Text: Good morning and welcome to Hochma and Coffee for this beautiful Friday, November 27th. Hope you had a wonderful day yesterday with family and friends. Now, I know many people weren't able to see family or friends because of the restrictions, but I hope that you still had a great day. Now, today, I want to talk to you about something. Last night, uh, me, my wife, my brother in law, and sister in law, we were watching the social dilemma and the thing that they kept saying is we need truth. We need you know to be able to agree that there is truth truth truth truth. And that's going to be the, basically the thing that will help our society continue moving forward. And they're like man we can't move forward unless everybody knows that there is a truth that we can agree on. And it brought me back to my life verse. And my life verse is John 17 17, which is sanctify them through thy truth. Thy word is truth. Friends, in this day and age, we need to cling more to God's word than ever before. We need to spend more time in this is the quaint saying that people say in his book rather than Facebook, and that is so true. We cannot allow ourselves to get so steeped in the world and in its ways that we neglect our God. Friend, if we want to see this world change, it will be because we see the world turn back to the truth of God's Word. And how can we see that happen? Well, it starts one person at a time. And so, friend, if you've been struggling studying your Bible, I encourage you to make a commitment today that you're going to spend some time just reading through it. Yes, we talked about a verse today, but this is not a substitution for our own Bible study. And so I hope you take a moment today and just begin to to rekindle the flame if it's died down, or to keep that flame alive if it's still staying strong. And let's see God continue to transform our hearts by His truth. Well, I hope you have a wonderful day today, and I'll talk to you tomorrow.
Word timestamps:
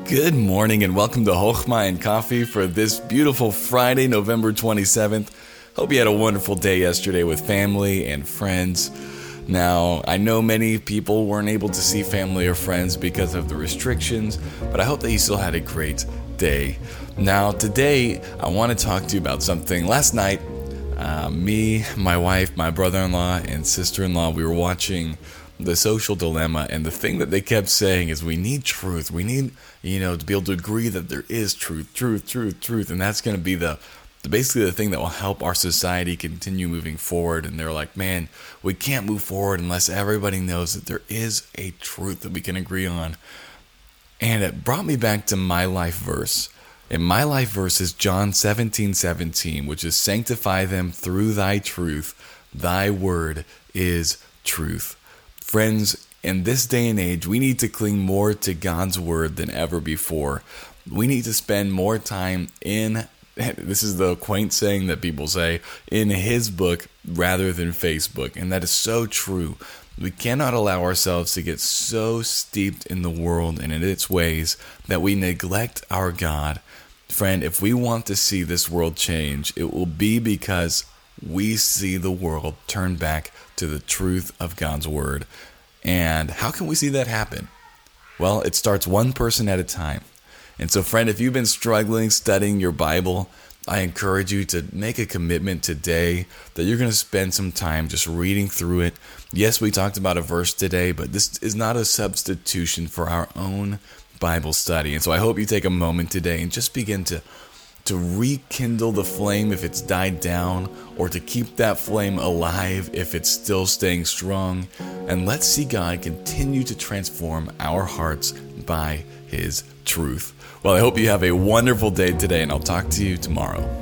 Good 0.00 0.34
morning 0.34 0.82
and 0.82 0.96
welcome 0.96 1.26
to 1.26 1.32
Hochma 1.32 1.86
and 1.86 2.00
Coffee 2.00 2.44
for 2.44 2.66
this 2.66 2.98
beautiful 2.98 3.52
Friday, 3.52 4.08
November 4.08 4.50
27th. 4.50 5.28
Hope 5.76 5.92
you 5.92 5.98
had 5.98 6.06
a 6.06 6.12
wonderful 6.12 6.54
day 6.54 6.80
yesterday 6.80 7.24
with 7.24 7.46
family 7.46 8.06
and 8.06 8.26
friends. 8.26 8.90
Now, 9.46 10.02
I 10.08 10.16
know 10.16 10.40
many 10.40 10.78
people 10.78 11.26
weren't 11.26 11.50
able 11.50 11.68
to 11.68 11.80
see 11.80 12.02
family 12.02 12.46
or 12.46 12.54
friends 12.54 12.96
because 12.96 13.34
of 13.34 13.50
the 13.50 13.54
restrictions, 13.54 14.38
but 14.70 14.80
I 14.80 14.84
hope 14.84 15.00
that 15.00 15.12
you 15.12 15.18
still 15.18 15.36
had 15.36 15.54
a 15.54 15.60
great 15.60 16.06
day. 16.38 16.78
Now, 17.18 17.52
today, 17.52 18.22
I 18.40 18.48
want 18.48 18.76
to 18.76 18.84
talk 18.84 19.06
to 19.08 19.14
you 19.16 19.20
about 19.20 19.42
something. 19.42 19.86
Last 19.86 20.14
night, 20.14 20.40
uh, 20.96 21.28
me, 21.28 21.84
my 21.98 22.16
wife, 22.16 22.56
my 22.56 22.70
brother 22.70 23.00
in 23.00 23.12
law, 23.12 23.36
and 23.36 23.64
sister 23.66 24.04
in 24.04 24.14
law, 24.14 24.30
we 24.30 24.42
were 24.42 24.54
watching 24.54 25.18
the 25.58 25.76
social 25.76 26.16
dilemma 26.16 26.66
and 26.70 26.84
the 26.84 26.90
thing 26.90 27.18
that 27.18 27.30
they 27.30 27.40
kept 27.40 27.68
saying 27.68 28.08
is 28.08 28.24
we 28.24 28.36
need 28.36 28.64
truth. 28.64 29.10
We 29.10 29.24
need 29.24 29.52
you 29.82 30.00
know 30.00 30.16
to 30.16 30.24
be 30.24 30.34
able 30.34 30.44
to 30.44 30.52
agree 30.52 30.88
that 30.88 31.08
there 31.08 31.24
is 31.28 31.54
truth 31.54 31.92
truth 31.94 32.26
truth 32.26 32.60
truth. 32.60 32.90
And 32.90 33.00
that's 33.00 33.20
going 33.20 33.36
to 33.36 33.42
be 33.42 33.54
the, 33.54 33.78
basically 34.28 34.64
the 34.64 34.72
thing 34.72 34.90
that 34.90 34.98
will 34.98 35.06
help 35.06 35.42
our 35.42 35.54
society 35.54 36.16
continue 36.16 36.68
moving 36.68 36.96
forward. 36.96 37.46
And 37.46 37.58
they're 37.58 37.72
like 37.72 37.96
man 37.96 38.28
we 38.62 38.74
can't 38.74 39.06
move 39.06 39.22
forward 39.22 39.60
unless 39.60 39.88
everybody 39.88 40.40
knows 40.40 40.74
that 40.74 40.86
there 40.86 41.02
is 41.08 41.46
a 41.56 41.70
truth 41.80 42.20
that 42.20 42.32
we 42.32 42.40
can 42.40 42.56
agree 42.56 42.86
on. 42.86 43.16
And 44.20 44.42
it 44.42 44.64
brought 44.64 44.86
me 44.86 44.96
back 44.96 45.26
to 45.26 45.36
my 45.36 45.64
life 45.64 45.96
verse. 45.96 46.48
And 46.88 47.02
my 47.02 47.24
life 47.24 47.50
verse 47.50 47.80
is 47.80 47.92
John 47.92 48.32
17 48.32 48.94
17, 48.94 49.66
which 49.66 49.82
is 49.82 49.96
sanctify 49.96 50.66
them 50.66 50.92
through 50.92 51.32
thy 51.32 51.58
truth. 51.58 52.14
Thy 52.54 52.90
word 52.90 53.44
is 53.74 54.22
truth. 54.44 54.96
Friends, 55.52 56.08
in 56.22 56.44
this 56.44 56.64
day 56.64 56.88
and 56.88 56.98
age, 56.98 57.26
we 57.26 57.38
need 57.38 57.58
to 57.58 57.68
cling 57.68 57.98
more 57.98 58.32
to 58.32 58.54
God's 58.54 58.98
word 58.98 59.36
than 59.36 59.50
ever 59.50 59.80
before. 59.80 60.42
We 60.90 61.06
need 61.06 61.24
to 61.24 61.34
spend 61.34 61.74
more 61.74 61.98
time 61.98 62.48
in 62.62 63.06
this 63.36 63.82
is 63.82 63.98
the 63.98 64.16
quaint 64.16 64.54
saying 64.54 64.86
that 64.86 65.02
people 65.02 65.26
say 65.26 65.60
in 65.90 66.08
his 66.08 66.48
book 66.48 66.86
rather 67.06 67.52
than 67.52 67.72
Facebook, 67.72 68.34
and 68.34 68.50
that 68.50 68.64
is 68.64 68.70
so 68.70 69.04
true. 69.04 69.58
We 70.00 70.10
cannot 70.10 70.54
allow 70.54 70.82
ourselves 70.82 71.34
to 71.34 71.42
get 71.42 71.60
so 71.60 72.22
steeped 72.22 72.86
in 72.86 73.02
the 73.02 73.10
world 73.10 73.60
and 73.60 73.74
in 73.74 73.82
its 73.82 74.08
ways 74.08 74.56
that 74.88 75.02
we 75.02 75.14
neglect 75.14 75.84
our 75.90 76.12
God. 76.12 76.60
Friend, 77.10 77.44
if 77.44 77.60
we 77.60 77.74
want 77.74 78.06
to 78.06 78.16
see 78.16 78.42
this 78.42 78.70
world 78.70 78.96
change, 78.96 79.52
it 79.54 79.70
will 79.70 79.84
be 79.84 80.18
because 80.18 80.86
we 81.20 81.56
see 81.56 81.98
the 81.98 82.10
world 82.10 82.54
turn 82.66 82.96
back 82.96 83.32
to 83.56 83.66
the 83.66 83.78
truth 83.78 84.32
of 84.40 84.56
God's 84.56 84.88
Word. 84.88 85.26
And 85.84 86.30
how 86.30 86.50
can 86.50 86.66
we 86.66 86.74
see 86.74 86.88
that 86.90 87.06
happen? 87.06 87.48
Well, 88.18 88.42
it 88.42 88.54
starts 88.54 88.86
one 88.86 89.12
person 89.12 89.48
at 89.48 89.58
a 89.58 89.64
time. 89.64 90.02
And 90.58 90.70
so, 90.70 90.82
friend, 90.82 91.08
if 91.08 91.18
you've 91.18 91.32
been 91.32 91.46
struggling 91.46 92.10
studying 92.10 92.60
your 92.60 92.72
Bible, 92.72 93.28
I 93.66 93.80
encourage 93.80 94.32
you 94.32 94.44
to 94.46 94.64
make 94.72 94.98
a 94.98 95.06
commitment 95.06 95.62
today 95.62 96.26
that 96.54 96.64
you're 96.64 96.78
going 96.78 96.90
to 96.90 96.96
spend 96.96 97.32
some 97.32 97.52
time 97.52 97.88
just 97.88 98.06
reading 98.06 98.48
through 98.48 98.80
it. 98.80 98.94
Yes, 99.32 99.60
we 99.60 99.70
talked 99.70 99.96
about 99.96 100.16
a 100.16 100.22
verse 100.22 100.52
today, 100.52 100.92
but 100.92 101.12
this 101.12 101.38
is 101.38 101.54
not 101.54 101.76
a 101.76 101.84
substitution 101.84 102.86
for 102.88 103.08
our 103.08 103.28
own 103.36 103.78
Bible 104.18 104.52
study. 104.52 104.94
And 104.94 105.02
so 105.02 105.12
I 105.12 105.18
hope 105.18 105.38
you 105.38 105.46
take 105.46 105.64
a 105.64 105.70
moment 105.70 106.10
today 106.10 106.42
and 106.42 106.50
just 106.50 106.74
begin 106.74 107.04
to 107.04 107.22
to 107.84 107.96
rekindle 107.96 108.92
the 108.92 109.04
flame 109.04 109.52
if 109.52 109.64
it's 109.64 109.80
died 109.80 110.20
down, 110.20 110.74
or 110.96 111.08
to 111.08 111.20
keep 111.20 111.56
that 111.56 111.78
flame 111.78 112.18
alive 112.18 112.90
if 112.92 113.14
it's 113.14 113.28
still 113.28 113.66
staying 113.66 114.04
strong. 114.04 114.68
And 115.08 115.26
let's 115.26 115.46
see 115.46 115.64
God 115.64 116.02
continue 116.02 116.62
to 116.64 116.76
transform 116.76 117.50
our 117.58 117.84
hearts 117.84 118.32
by 118.32 119.04
His 119.26 119.64
truth. 119.84 120.32
Well, 120.62 120.74
I 120.74 120.78
hope 120.78 120.96
you 120.96 121.08
have 121.08 121.24
a 121.24 121.32
wonderful 121.32 121.90
day 121.90 122.12
today, 122.12 122.42
and 122.42 122.52
I'll 122.52 122.60
talk 122.60 122.88
to 122.90 123.04
you 123.04 123.16
tomorrow. 123.16 123.81